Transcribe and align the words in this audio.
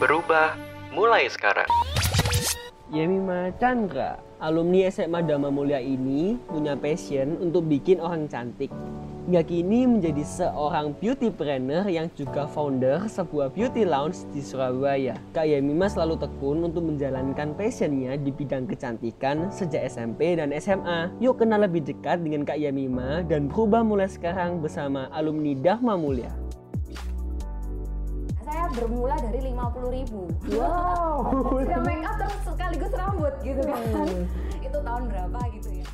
Berubah 0.00 0.56
mulai 0.96 1.28
sekarang. 1.28 1.68
Yemima 2.88 3.52
Chandra, 3.60 4.16
alumni 4.40 4.88
SMA 4.88 5.20
Dharma 5.28 5.52
Mulia 5.52 5.76
ini 5.76 6.40
punya 6.48 6.72
passion 6.72 7.36
untuk 7.36 7.68
bikin 7.68 8.00
orang 8.00 8.24
cantik. 8.24 8.72
Hingga 9.28 9.44
kini 9.44 9.84
menjadi 9.84 10.24
seorang 10.24 10.96
beauty 10.96 11.28
planner 11.28 11.84
yang 11.84 12.08
juga 12.16 12.48
founder 12.48 13.12
sebuah 13.12 13.52
beauty 13.52 13.84
lounge 13.84 14.24
di 14.32 14.40
Surabaya. 14.40 15.20
Kak 15.36 15.44
Yemima 15.44 15.92
selalu 15.92 16.16
tekun 16.16 16.64
untuk 16.64 16.88
menjalankan 16.88 17.52
passionnya 17.52 18.16
di 18.16 18.32
bidang 18.32 18.72
kecantikan 18.72 19.52
sejak 19.52 19.84
SMP 19.84 20.32
dan 20.32 20.56
SMA. 20.56 21.12
Yuk 21.20 21.44
kenal 21.44 21.60
lebih 21.60 21.84
dekat 21.84 22.24
dengan 22.24 22.48
Kak 22.48 22.56
Yemima 22.56 23.20
dan 23.28 23.52
berubah 23.52 23.84
mulai 23.84 24.08
sekarang 24.08 24.64
bersama 24.64 25.12
alumni 25.12 25.52
Dharma 25.60 26.00
Mulia 26.00 26.32
bermula 28.74 29.16
dari 29.18 29.40
50 29.50 29.96
ribu 29.96 30.22
wow 30.54 31.30
ya 31.70 31.78
make 31.82 32.04
up 32.06 32.16
terus 32.18 32.38
sekaligus 32.46 32.92
rambut 32.94 33.34
gitu 33.42 33.62
kan 33.64 33.80
hmm. 33.80 34.24
itu 34.66 34.78
tahun 34.80 35.02
berapa 35.10 35.40
gitu 35.58 35.70
ya 35.82 35.86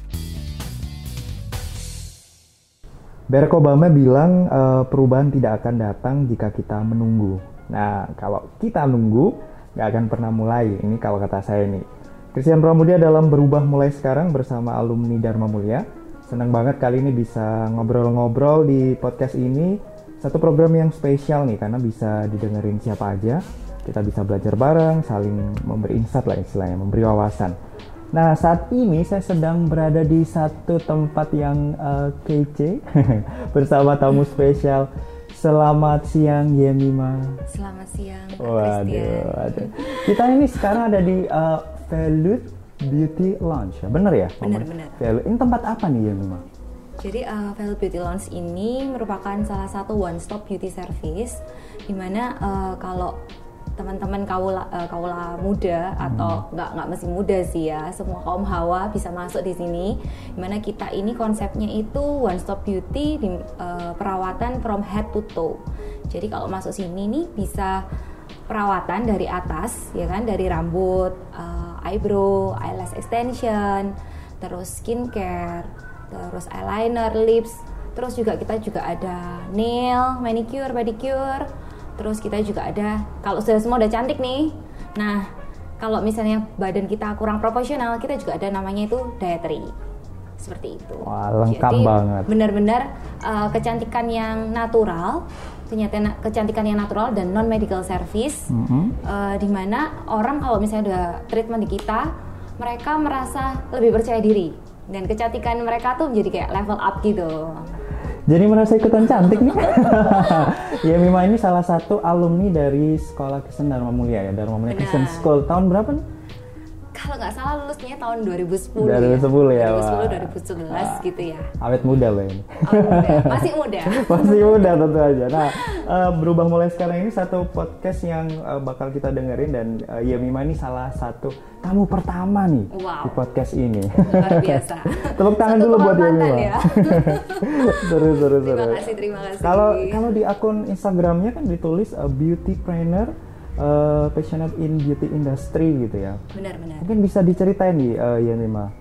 Barack 3.27 3.59
Obama 3.59 3.91
bilang 3.91 4.47
uh, 4.47 4.87
perubahan 4.87 5.35
tidak 5.35 5.59
akan 5.59 5.75
datang 5.83 6.17
jika 6.31 6.55
kita 6.55 6.79
menunggu. 6.79 7.43
Nah, 7.75 8.07
kalau 8.15 8.55
kita 8.63 8.87
nunggu, 8.87 9.35
nggak 9.75 9.83
akan 9.91 10.05
pernah 10.07 10.31
mulai. 10.31 10.79
Ini 10.79 10.95
kalau 11.03 11.19
kata 11.19 11.43
saya 11.43 11.67
nih. 11.67 11.83
Christian 12.31 12.63
Pramudia 12.63 13.03
dalam 13.03 13.27
berubah 13.27 13.67
mulai 13.67 13.91
sekarang 13.91 14.31
bersama 14.31 14.79
alumni 14.79 15.19
Dharma 15.19 15.51
Mulia. 15.51 15.83
Senang 16.31 16.55
banget 16.55 16.79
kali 16.79 17.03
ini 17.03 17.11
bisa 17.11 17.67
ngobrol-ngobrol 17.75 18.63
di 18.63 18.95
podcast 18.95 19.35
ini 19.35 19.96
satu 20.27 20.43
program 20.43 20.75
yang 20.75 20.91
spesial 20.91 21.47
nih 21.47 21.55
karena 21.55 21.79
bisa 21.79 22.27
didengerin 22.27 22.83
siapa 22.83 23.15
aja. 23.15 23.39
Kita 23.87 24.03
bisa 24.03 24.27
belajar 24.27 24.59
bareng, 24.59 25.07
saling 25.07 25.63
memberi 25.63 26.03
insight 26.03 26.27
lah 26.27 26.35
istilahnya, 26.35 26.75
memberi 26.75 27.07
wawasan. 27.07 27.55
Nah, 28.11 28.35
saat 28.35 28.67
ini 28.75 29.07
saya 29.07 29.23
sedang 29.23 29.71
berada 29.71 30.03
di 30.03 30.27
satu 30.27 30.83
tempat 30.83 31.31
yang 31.31 31.79
uh, 31.79 32.11
kece 32.27 32.83
bersama 33.55 33.95
tamu 33.95 34.27
spesial. 34.27 34.91
Selamat 35.31 36.03
siang 36.11 36.59
Yemima. 36.59 37.23
Selamat 37.47 37.87
siang. 37.95 38.27
Waduh, 38.43 39.23
waduh. 39.31 39.69
Kita 40.11 40.23
ini 40.35 40.47
sekarang 40.51 40.91
ada 40.91 40.99
di 40.99 41.23
uh, 41.31 41.63
Velut 41.87 42.43
Beauty 42.83 43.39
Lounge, 43.39 43.79
ya? 43.79 43.87
bener 43.87 44.27
ya? 44.27 44.29
Bener, 44.43 44.67
bener. 44.67 44.91
Ini 45.23 45.37
tempat 45.39 45.63
apa 45.63 45.87
nih 45.87 46.11
Yemima? 46.11 46.56
Jadi 46.97 47.21
uh, 47.29 47.53
Velvet 47.53 47.79
Beauty 47.79 47.99
Lounge 48.01 48.27
ini 48.33 48.85
merupakan 48.89 49.37
salah 49.45 49.69
satu 49.69 49.93
one 49.97 50.17
stop 50.17 50.49
beauty 50.49 50.73
service 50.73 51.45
di 51.85 51.93
mana 51.93 52.35
uh, 52.41 52.75
kalau 52.81 53.21
teman-teman 53.77 54.25
kaula 54.25 54.65
uh, 54.73 54.89
kaula 54.89 55.37
muda 55.37 55.93
atau 56.01 56.49
hmm. 56.49 56.57
nggak 56.57 56.71
nggak 56.73 56.89
mesti 56.89 57.07
muda 57.07 57.39
sih 57.45 57.65
ya 57.69 57.93
semua 57.93 58.25
kaum 58.25 58.43
hawa 58.49 58.89
bisa 58.89 59.13
masuk 59.13 59.45
di 59.45 59.53
sini 59.53 60.01
di 60.33 60.39
mana 60.41 60.65
kita 60.65 60.89
ini 60.97 61.13
konsepnya 61.13 61.69
itu 61.69 62.01
one 62.01 62.41
stop 62.41 62.65
beauty 62.65 63.21
di, 63.21 63.29
uh, 63.61 63.93
perawatan 64.01 64.65
from 64.65 64.81
head 64.81 65.05
to 65.13 65.21
toe 65.37 65.61
jadi 66.09 66.33
kalau 66.33 66.49
masuk 66.49 66.73
sini 66.73 67.05
nih 67.05 67.25
bisa 67.37 67.85
perawatan 68.49 69.05
dari 69.05 69.29
atas 69.29 69.93
ya 69.93 70.09
kan 70.09 70.25
dari 70.25 70.49
rambut 70.49 71.13
uh, 71.37 71.77
eyebrow 71.85 72.57
eyelash 72.57 72.97
extension 72.97 73.93
terus 74.41 74.81
skincare 74.81 75.69
terus 76.11 76.47
eyeliner, 76.53 77.13
lips, 77.15 77.53
terus 77.97 78.13
juga 78.15 78.37
kita 78.37 78.61
juga 78.61 78.85
ada 78.85 79.41
nail, 79.57 80.21
manicure, 80.21 80.71
pedicure, 80.71 81.49
terus 81.97 82.21
kita 82.21 82.45
juga 82.45 82.69
ada 82.69 83.03
kalau 83.25 83.41
sudah 83.41 83.59
semua 83.59 83.81
udah 83.81 83.91
cantik 83.91 84.21
nih. 84.21 84.53
Nah, 85.01 85.25
kalau 85.81 86.05
misalnya 86.05 86.45
badan 86.61 86.89
kita 86.89 87.17
kurang 87.17 87.41
proporsional, 87.41 87.97
kita 87.97 88.21
juga 88.21 88.37
ada 88.37 88.53
namanya 88.53 88.85
itu 88.85 88.99
dietary. 89.17 89.65
Seperti 90.37 90.77
itu. 90.77 90.97
Wah, 91.01 91.33
lengkap 91.33 91.73
Jadi, 91.73 91.85
banget. 91.85 92.23
Benar-benar 92.29 92.83
uh, 93.25 93.49
kecantikan 93.49 94.07
yang 94.13 94.53
natural, 94.53 95.25
ternyata 95.73 96.21
kecantikan 96.21 96.69
yang 96.69 96.79
natural 96.79 97.17
dan 97.17 97.33
non 97.33 97.49
medical 97.49 97.81
service, 97.81 98.53
mm 98.53 98.65
-hmm. 98.69 98.85
uh, 99.09 99.35
di 99.41 99.49
mana 99.49 100.05
orang 100.05 100.39
kalau 100.45 100.61
misalnya 100.61 100.85
udah 100.93 101.07
treatment 101.33 101.65
di 101.65 101.81
kita, 101.81 102.13
mereka 102.61 103.01
merasa 103.01 103.65
lebih 103.73 103.97
percaya 103.97 104.21
diri 104.21 104.76
dan 104.87 105.03
kecantikan 105.07 105.59
mereka 105.63 105.99
tuh 105.99 106.11
menjadi 106.11 106.29
kayak 106.31 106.51
level 106.55 106.79
up 106.79 107.03
gitu. 107.03 107.29
Jadi 108.27 108.45
merasa 108.51 108.75
ikutan 108.75 109.07
cantik 109.07 109.39
nih. 109.39 109.55
ya 110.91 110.99
Mima 110.99 111.23
ini 111.31 111.39
salah 111.39 111.63
satu 111.63 112.03
alumni 112.03 112.51
dari 112.51 112.99
Sekolah 112.99 113.39
Kristen 113.47 113.71
Dharma 113.71 113.95
Mulia 113.95 114.27
ya, 114.27 114.33
Dharma 114.35 114.59
Mulia 114.59 114.75
Kristen 114.75 115.07
School. 115.07 115.47
Tahun 115.47 115.71
berapa 115.71 115.95
nih? 115.95 116.16
Kalau 117.07 117.23
nggak 117.23 117.35
salah 117.39 117.55
lulusnya 117.63 117.97
tahun 118.03 118.19
2010 118.27 118.83
2010 119.23 119.55
ya, 119.55 119.63
ya 119.63 119.69
2010 119.79 120.67
2011 120.67 120.75
wah. 120.75 120.91
gitu 121.07 121.23
ya. 121.23 121.41
Awet 121.63 121.83
muda 121.87 122.07
loh 122.11 122.25
ini. 122.27 122.43
Masih 123.31 123.53
muda. 123.55 123.81
Masih 124.11 124.41
muda 124.43 124.71
tentu 124.75 124.99
aja. 124.99 125.27
Nah 125.31 125.49
uh, 125.87 126.11
berubah 126.19 126.45
mulai 126.51 126.69
sekarang 126.75 127.07
ini 127.07 127.11
satu 127.15 127.47
podcast 127.55 128.03
yang 128.03 128.27
uh, 128.43 128.59
bakal 128.59 128.91
kita 128.91 129.15
dengerin 129.15 129.51
dan 129.55 129.67
uh, 129.87 130.03
Yemima 130.03 130.43
ini 130.43 130.59
salah 130.59 130.91
satu 130.99 131.31
tamu 131.63 131.87
pertama 131.87 132.51
nih 132.51 132.67
wow. 132.83 133.07
di 133.07 133.11
podcast 133.15 133.55
ini. 133.55 133.87
Luar 133.87 134.43
biasa. 134.43 134.77
Tepuk 135.17 135.37
tangan 135.39 135.59
dulu 135.63 135.77
buat 135.79 135.97
Yemima 136.03 136.37
ya. 136.43 136.55
seru 137.89 138.19
seru 138.19 138.39
seru 138.43 138.67
terima 138.67 138.77
kasih 138.83 138.95
terima 138.99 139.19
kasih. 139.31 139.43
Kalau 139.47 139.69
kalau 139.95 140.11
di 140.11 140.23
akun 140.27 140.67
Instagramnya 140.67 141.31
kan 141.39 141.47
ditulis 141.47 141.95
uh, 141.95 142.11
beauty 142.11 142.59
trainer 142.67 143.15
uh, 143.59 144.07
passionate 144.13 144.55
in 144.61 144.79
beauty 144.81 145.09
industry 145.11 145.89
gitu 145.89 145.97
ya. 146.01 146.15
Benar-benar. 146.33 146.81
Mungkin 146.85 146.99
bisa 147.05 147.21
diceritain 147.21 147.77
nih 147.77 147.93
uh, 147.99 148.19
Yanima. 148.21 148.73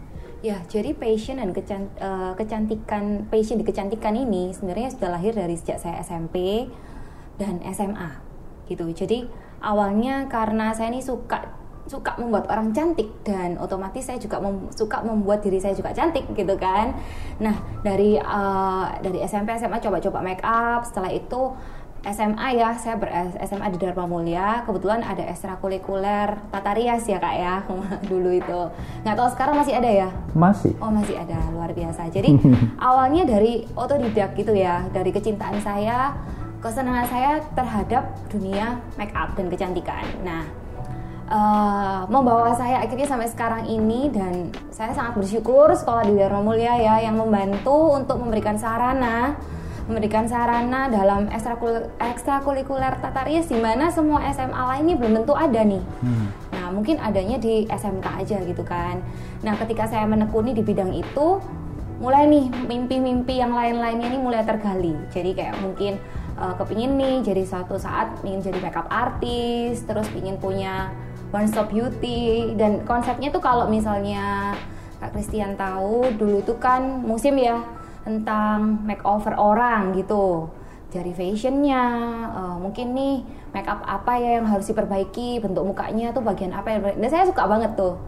Ya, 0.46 0.62
jadi 0.70 0.94
passion 0.94 1.42
dan 1.42 1.58
kecant 1.58 1.90
uh, 1.98 2.38
kecantikan, 2.38 3.26
passion 3.34 3.58
di 3.58 3.66
kecantikan 3.66 4.14
ini 4.14 4.54
sebenarnya 4.54 4.94
sudah 4.94 5.18
lahir 5.18 5.34
dari 5.34 5.58
sejak 5.58 5.82
saya 5.82 5.98
SMP 6.06 6.70
dan 7.42 7.66
SMA 7.74 8.22
gitu. 8.70 8.86
Jadi 8.94 9.26
awalnya 9.66 10.30
karena 10.30 10.70
saya 10.78 10.94
ini 10.94 11.02
suka 11.02 11.66
suka 11.86 12.18
membuat 12.18 12.50
orang 12.50 12.74
cantik 12.74 13.10
dan 13.22 13.62
otomatis 13.62 14.10
saya 14.10 14.18
juga 14.18 14.42
mem 14.42 14.74
suka 14.74 15.06
membuat 15.06 15.46
diri 15.46 15.62
saya 15.62 15.78
juga 15.78 15.94
cantik 15.94 16.26
gitu 16.34 16.58
kan. 16.58 16.98
Nah 17.38 17.62
dari 17.86 18.18
uh, 18.18 18.90
dari 19.06 19.22
SMP 19.26 19.54
SMA 19.58 19.78
coba-coba 19.78 20.22
make 20.26 20.42
up, 20.42 20.82
setelah 20.86 21.14
itu 21.14 21.54
SMA 22.06 22.48
ya, 22.54 22.78
saya 22.78 23.02
ber 23.02 23.10
SMA 23.42 23.68
di 23.74 23.78
Dharma 23.82 24.06
Mulia. 24.06 24.62
Kebetulan 24.62 25.02
ada 25.02 25.26
ekstrakurikuler 25.26 26.38
tata 26.54 26.72
rias 26.78 27.02
ya 27.10 27.18
kak 27.18 27.36
ya 27.36 27.56
dulu 28.12 28.30
itu. 28.30 28.62
Nggak 29.02 29.16
tahu 29.18 29.30
sekarang 29.34 29.56
masih 29.58 29.74
ada 29.74 29.90
ya? 29.90 30.10
Masih. 30.38 30.78
Oh 30.78 30.94
masih 30.94 31.18
ada, 31.18 31.42
luar 31.50 31.74
biasa. 31.74 32.06
Jadi 32.14 32.38
awalnya 32.90 33.26
dari 33.26 33.66
otodidak 33.74 34.38
gitu 34.38 34.54
ya, 34.54 34.86
dari 34.94 35.10
kecintaan 35.10 35.58
saya, 35.66 36.14
kesenangan 36.62 37.08
saya 37.10 37.32
terhadap 37.58 38.14
dunia 38.30 38.78
make 39.02 39.14
up 39.18 39.34
dan 39.34 39.50
kecantikan. 39.50 40.06
Nah, 40.22 40.46
uh, 41.30 42.06
membawa 42.10 42.54
saya 42.54 42.86
akhirnya 42.86 43.10
sampai 43.10 43.30
sekarang 43.30 43.64
ini 43.66 44.14
dan 44.14 44.54
saya 44.70 44.94
sangat 44.94 45.18
bersyukur 45.18 45.74
sekolah 45.74 46.06
di 46.06 46.14
Dharma 46.18 46.42
Mulia 46.46 46.78
ya 46.78 47.02
yang 47.02 47.18
membantu 47.18 47.98
untuk 47.98 48.22
memberikan 48.22 48.58
sarana 48.58 49.38
memberikan 49.86 50.26
sarana 50.26 50.90
dalam 50.90 51.30
ekstrakurikuler 52.02 52.94
tata 52.98 53.22
rias 53.22 53.46
di 53.46 53.58
mana 53.62 53.94
semua 53.94 54.26
SMA 54.34 54.58
lainnya 54.58 54.98
belum 54.98 55.22
tentu 55.22 55.34
ada 55.38 55.62
nih. 55.62 55.84
Hmm. 56.02 56.28
Nah, 56.50 56.68
mungkin 56.74 56.98
adanya 56.98 57.38
di 57.38 57.70
SMK 57.70 58.06
aja 58.26 58.38
gitu 58.42 58.66
kan. 58.66 59.06
Nah, 59.46 59.54
ketika 59.62 59.86
saya 59.86 60.10
menekuni 60.10 60.58
di 60.58 60.66
bidang 60.66 60.90
itu, 60.90 61.38
mulai 62.02 62.26
nih 62.26 62.50
mimpi-mimpi 62.66 63.38
yang 63.38 63.54
lain-lainnya 63.54 64.10
ini 64.10 64.20
mulai 64.20 64.42
tergali. 64.42 64.98
Jadi 65.14 65.38
kayak 65.38 65.62
mungkin 65.62 66.02
uh, 66.42 66.58
kepingin 66.58 66.98
nih 66.98 67.16
jadi 67.22 67.44
suatu 67.46 67.78
saat 67.78 68.26
ingin 68.26 68.42
jadi 68.52 68.60
makeup 68.66 68.90
artis, 68.90 69.86
terus 69.86 70.10
ingin 70.18 70.42
punya 70.42 70.90
one 71.30 71.46
stop 71.46 71.70
beauty 71.70 72.58
dan 72.58 72.82
konsepnya 72.84 73.30
tuh 73.30 73.44
kalau 73.44 73.70
misalnya 73.70 74.56
Kak 74.98 75.14
Christian 75.14 75.60
tahu 75.60 76.10
dulu 76.16 76.40
tuh 76.42 76.58
kan 76.58 77.04
musim 77.04 77.36
ya 77.36 77.60
tentang 78.06 78.86
makeover 78.86 79.34
orang 79.36 79.98
gitu. 79.98 80.48
Dari 80.94 81.12
fashionnya 81.12 81.84
uh, 82.32 82.56
mungkin 82.62 82.96
nih 82.96 83.26
make 83.52 83.68
up 83.68 83.84
apa 83.84 84.16
ya 84.16 84.40
yang 84.40 84.48
harus 84.48 84.70
diperbaiki 84.70 85.44
bentuk 85.44 85.66
mukanya 85.66 86.14
tuh 86.16 86.24
bagian 86.24 86.56
apa 86.56 86.72
yang 86.72 86.82
dan 86.86 87.10
saya 87.12 87.26
suka 87.28 87.44
banget 87.50 87.76
tuh. 87.76 88.00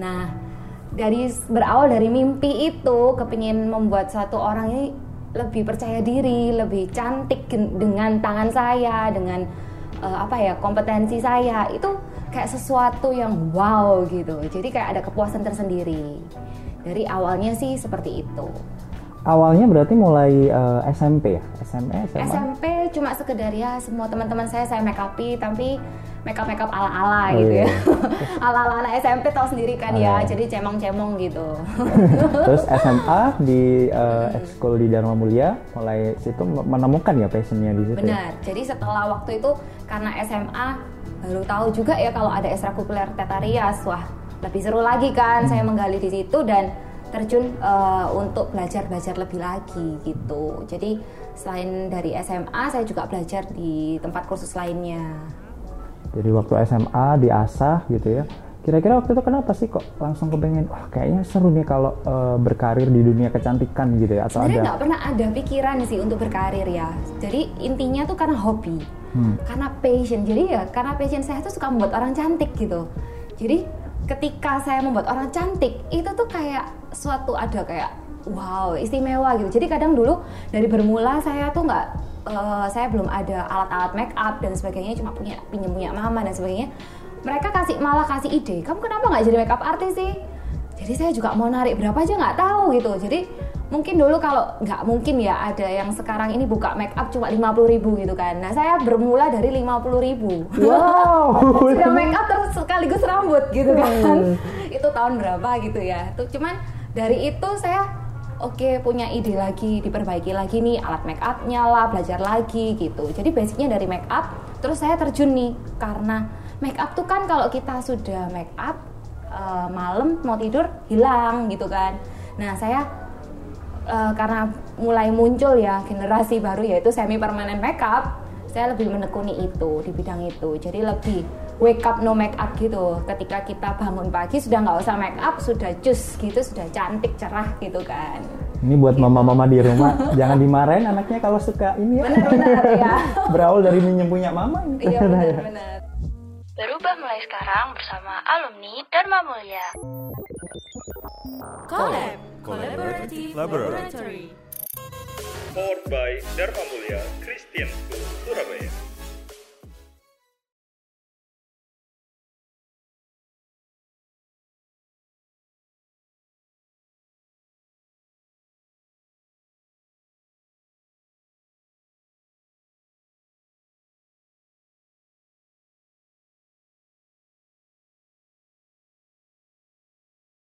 Nah 0.00 0.32
dari 0.90 1.30
berawal 1.46 1.92
dari 1.92 2.10
mimpi 2.10 2.74
itu 2.74 3.14
kepingin 3.14 3.70
membuat 3.70 4.10
satu 4.10 4.40
orang 4.40 4.66
ini 4.72 4.84
lebih 5.34 5.62
percaya 5.66 6.02
diri 6.02 6.54
lebih 6.54 6.90
cantik 6.90 7.46
dengan 7.52 8.18
tangan 8.18 8.50
saya 8.50 9.12
dengan 9.14 9.46
uh, 10.02 10.26
apa 10.26 10.34
ya 10.40 10.52
kompetensi 10.58 11.22
saya. 11.22 11.70
Itu 11.70 12.00
kayak 12.34 12.50
sesuatu 12.50 13.14
yang 13.14 13.54
wow 13.54 14.02
gitu. 14.10 14.42
Jadi 14.50 14.74
kayak 14.74 14.98
ada 14.98 15.00
kepuasan 15.06 15.46
tersendiri. 15.46 16.18
Dari 16.82 17.06
awalnya 17.06 17.54
sih 17.54 17.78
seperti 17.78 18.26
itu 18.26 18.73
awalnya 19.24 19.64
berarti 19.64 19.94
mulai 19.94 20.32
eh, 20.46 20.80
SMP 20.92 21.36
ya? 21.36 21.42
SMP, 21.60 21.90
SMA? 22.12 22.24
SMP 22.24 22.64
cuma 22.92 23.10
sekedar 23.10 23.50
ya 23.50 23.80
semua 23.80 24.06
teman-teman 24.06 24.44
saya 24.44 24.62
saya 24.62 24.80
make 24.80 24.96
upi 24.96 25.34
tapi 25.34 25.80
make 26.22 26.36
up 26.36 26.46
make 26.46 26.60
up 26.60 26.68
ala 26.68 26.88
ala 26.88 27.22
Oh, 27.32 27.36
gitu 27.36 27.52
iya. 27.54 27.66
ya 27.66 27.68
ala 28.38 28.58
ala 28.62 28.74
anak 28.80 28.92
SMP 29.00 29.26
tahu 29.28 29.48
sendiri 29.50 29.74
kan 29.74 29.92
Oh, 29.92 29.98
ya 29.98 30.20
iya. 30.20 30.28
jadi 30.28 30.44
cemong 30.46 30.76
cemong 30.76 31.16
gitu 31.18 31.46
Terus 32.46 32.62
SMA 32.78 33.22
di 33.40 33.88
ekskul 34.32 34.76
di 34.76 34.86
Dharma 34.88 35.12
Mulia, 35.12 35.56
mulai 35.72 36.14
situ 36.20 36.44
menemukan 36.44 37.14
ya 37.14 37.26
passionnya 37.26 37.72
di 37.72 37.82
situ. 37.82 37.96
ya? 37.96 38.00
benar 38.04 38.28
jadi 38.40 38.62
setelah 38.62 39.04
waktu 39.10 39.40
itu 39.40 39.50
karena 39.84 40.10
SMA 40.22 40.66
baru 41.24 41.42
tahu 41.42 41.64
juga 41.72 41.96
ya 41.96 42.12
kalau 42.12 42.28
ada 42.28 42.46
ekstrakurikuler 42.46 43.08
Teta 43.16 43.40
Rias 43.40 43.80
wah 43.88 44.04
lebih 44.44 44.60
seru 44.60 44.84
lagi 44.84 45.08
kan 45.10 45.48
saya 45.48 45.64
menggali 45.64 45.96
di 45.96 46.12
situ 46.12 46.44
dan 46.44 46.68
terjun 47.14 47.54
eh, 47.54 48.06
untuk 48.10 48.50
belajar 48.50 48.82
belajar 48.84 49.14
lebih 49.14 49.38
lagi 49.38 50.02
gitu 50.02 50.66
jadi 50.66 50.98
selain 51.34 51.86
dari 51.88 52.10
SMA 52.18 52.62
saya 52.68 52.82
juga 52.82 53.06
belajar 53.06 53.46
di 53.48 53.98
tempat 53.98 54.26
kursus 54.26 54.52
lainnya 54.52 55.22
Jadi 56.10 56.30
waktu 56.30 56.54
SMA 56.62 57.06
diasah 57.18 57.90
gitu 57.90 58.22
ya. 58.22 58.24
Kira-kira 58.62 58.96
waktu 58.96 59.12
itu 59.12 59.22
kenapa 59.26 59.50
sih 59.50 59.66
kok 59.66 59.82
langsung 59.98 60.30
kepengen, 60.30 60.70
wah 60.70 60.86
kayaknya 60.88 61.20
seru 61.20 61.50
nih 61.50 61.66
kalau 61.66 61.98
eh, 62.00 62.36
berkarir 62.38 62.86
di 62.86 63.02
dunia 63.02 63.28
kecantikan 63.28 63.98
gitu 63.98 64.16
ya? 64.16 64.24
Atau 64.24 64.40
Sebenarnya 64.40 64.54
ada? 64.54 64.64
nggak 64.64 64.78
pernah 64.78 64.98
ada 65.04 65.24
pikiran 65.34 65.76
sih 65.84 65.98
untuk 65.98 66.22
berkarir 66.22 66.70
ya. 66.70 66.94
Jadi 67.18 67.50
intinya 67.58 68.06
tuh 68.06 68.14
karena 68.14 68.38
hobi, 68.38 68.78
Hmm. 69.10 69.34
karena 69.42 69.68
passion. 69.82 70.22
Jadi 70.22 70.42
ya 70.54 70.62
karena 70.70 70.94
passion 70.94 71.20
saya 71.20 71.42
tuh 71.42 71.50
suka 71.50 71.66
membuat 71.66 71.98
orang 71.98 72.14
cantik 72.14 72.54
gitu. 72.54 72.86
Jadi 73.34 73.66
ketika 74.04 74.60
saya 74.60 74.84
membuat 74.84 75.08
orang 75.08 75.32
cantik 75.32 75.80
itu 75.88 76.10
tuh 76.12 76.28
kayak 76.28 76.68
suatu 76.92 77.32
ada 77.34 77.64
kayak 77.64 77.90
wow 78.28 78.76
istimewa 78.76 79.36
gitu. 79.40 79.60
Jadi 79.60 79.66
kadang 79.68 79.96
dulu 79.96 80.20
dari 80.52 80.68
bermula 80.68 81.20
saya 81.24 81.48
tuh 81.52 81.64
nggak 81.64 81.86
eh, 82.28 82.66
saya 82.68 82.86
belum 82.92 83.08
ada 83.08 83.48
alat-alat 83.48 83.92
make 83.96 84.14
up 84.16 84.40
dan 84.44 84.52
sebagainya 84.52 84.96
cuma 85.00 85.12
punya 85.12 85.40
pinjam 85.48 85.72
punya 85.72 85.90
mama 85.92 86.20
dan 86.24 86.32
sebagainya. 86.36 86.68
Mereka 87.24 87.48
kasih 87.56 87.80
malah 87.80 88.04
kasih 88.04 88.28
ide, 88.28 88.60
kamu 88.60 88.84
kenapa 88.84 89.08
nggak 89.08 89.24
jadi 89.24 89.36
make 89.40 89.52
up 89.52 89.64
artis 89.64 89.96
sih? 89.96 90.12
jadi 90.78 90.92
saya 90.94 91.10
juga 91.14 91.32
mau 91.32 91.46
narik 91.46 91.78
berapa 91.78 91.96
aja 91.96 92.14
nggak 92.18 92.36
tahu 92.36 92.62
gitu 92.76 92.90
jadi 93.06 93.18
mungkin 93.72 93.96
dulu 93.96 94.20
kalau 94.20 94.60
nggak 94.60 94.84
mungkin 94.84 95.16
ya 95.24 95.48
ada 95.48 95.64
yang 95.64 95.88
sekarang 95.88 96.36
ini 96.36 96.44
buka 96.44 96.76
make 96.76 96.92
up 97.00 97.08
cuma 97.08 97.32
50.000 97.32 97.72
ribu 97.72 97.96
gitu 97.96 98.12
kan. 98.12 98.36
Nah 98.36 98.52
saya 98.52 98.76
bermula 98.84 99.32
dari 99.32 99.48
50.000 99.56 100.04
ribu. 100.04 100.32
Wow. 100.60 101.32
sudah 101.72 101.90
make 101.92 102.12
up 102.12 102.28
terus 102.28 102.50
sekaligus 102.52 103.00
rambut 103.00 103.44
gitu 103.56 103.72
kan. 103.72 104.36
Itu 104.68 104.88
tahun 104.92 105.16
berapa 105.16 105.48
gitu 105.64 105.80
ya. 105.80 106.12
Tuh 106.12 106.28
cuman 106.28 106.60
dari 106.92 107.32
itu 107.32 107.48
saya 107.56 107.88
oke 108.38 108.84
punya 108.84 109.08
ide 109.08 109.32
lagi 109.32 109.80
diperbaiki 109.80 110.36
lagi 110.36 110.60
nih 110.60 110.84
alat 110.84 111.02
make 111.08 111.22
upnya 111.24 111.64
lah 111.64 111.88
belajar 111.88 112.20
lagi 112.20 112.76
gitu. 112.76 113.08
Jadi 113.16 113.32
basicnya 113.32 113.72
dari 113.72 113.88
make 113.88 114.06
up 114.12 114.28
terus 114.60 114.84
saya 114.84 115.00
terjun 115.00 115.32
nih. 115.32 115.56
Karena 115.80 116.28
make 116.60 116.76
up 116.76 116.92
tuh 116.92 117.08
kan 117.08 117.24
kalau 117.24 117.48
kita 117.48 117.80
sudah 117.80 118.28
make 118.28 118.52
up 118.60 118.76
eh, 119.32 119.66
malam 119.72 120.20
mau 120.20 120.36
tidur 120.36 120.68
hilang 120.92 121.48
gitu 121.48 121.64
kan. 121.64 121.96
Nah 122.36 122.52
saya 122.60 123.03
eh, 123.84 124.12
karena 124.16 124.50
mulai 124.80 125.08
muncul 125.14 125.54
ya 125.56 125.84
generasi 125.86 126.40
baru 126.40 126.64
yaitu 126.64 126.90
semi 126.90 127.16
permanen 127.16 127.60
makeup 127.62 128.24
saya 128.54 128.70
lebih 128.70 128.86
menekuni 128.86 129.34
itu 129.42 129.82
di 129.82 129.90
bidang 129.90 130.30
itu. 130.30 130.54
Jadi 130.62 130.78
lebih 130.86 131.26
wake 131.58 131.82
up 131.82 131.98
no 131.98 132.14
make 132.14 132.38
up 132.38 132.54
gitu. 132.54 133.02
Ketika 133.02 133.42
kita 133.42 133.74
bangun 133.74 134.14
pagi 134.14 134.38
sudah 134.38 134.62
nggak 134.62 134.78
usah 134.86 134.94
make 134.94 135.18
up 135.18 135.42
sudah 135.42 135.74
cus 135.82 136.14
gitu 136.22 136.38
sudah 136.38 136.70
cantik 136.70 137.18
cerah 137.18 137.50
gitu 137.58 137.82
kan. 137.82 138.22
Ini 138.62 138.78
buat 138.78 138.96
mama-mama 138.96 139.44
di 139.50 139.58
rumah, 139.60 139.98
jangan 140.18 140.38
dimarahin 140.40 140.86
anaknya 140.88 141.18
kalau 141.20 141.36
suka 141.42 141.74
ini 141.76 142.00
ya. 142.00 142.08
benar-benar 142.08 142.64
ya 142.80 142.94
Berawal 143.34 143.60
dari 143.60 143.76
minjem 143.82 144.08
punya 144.08 144.30
mama. 144.32 144.62
iya 144.80 145.02
benar-benar 145.04 145.84
Berubah 146.54 146.94
mulai 147.02 147.18
sekarang 147.26 147.74
bersama 147.74 148.22
alumni 148.24 148.74
Dharma 148.88 149.18
Mulia. 149.26 149.66
Collab 151.66 152.18
Collaborative 153.04 153.34
Laboratory 153.34 154.30
Powered 155.52 155.84
by 155.90 156.20
Dharma 156.36 156.62
Mulia 156.72 157.04
Christian 157.22 157.68
School, 157.68 158.00
Surabaya. 158.24 158.93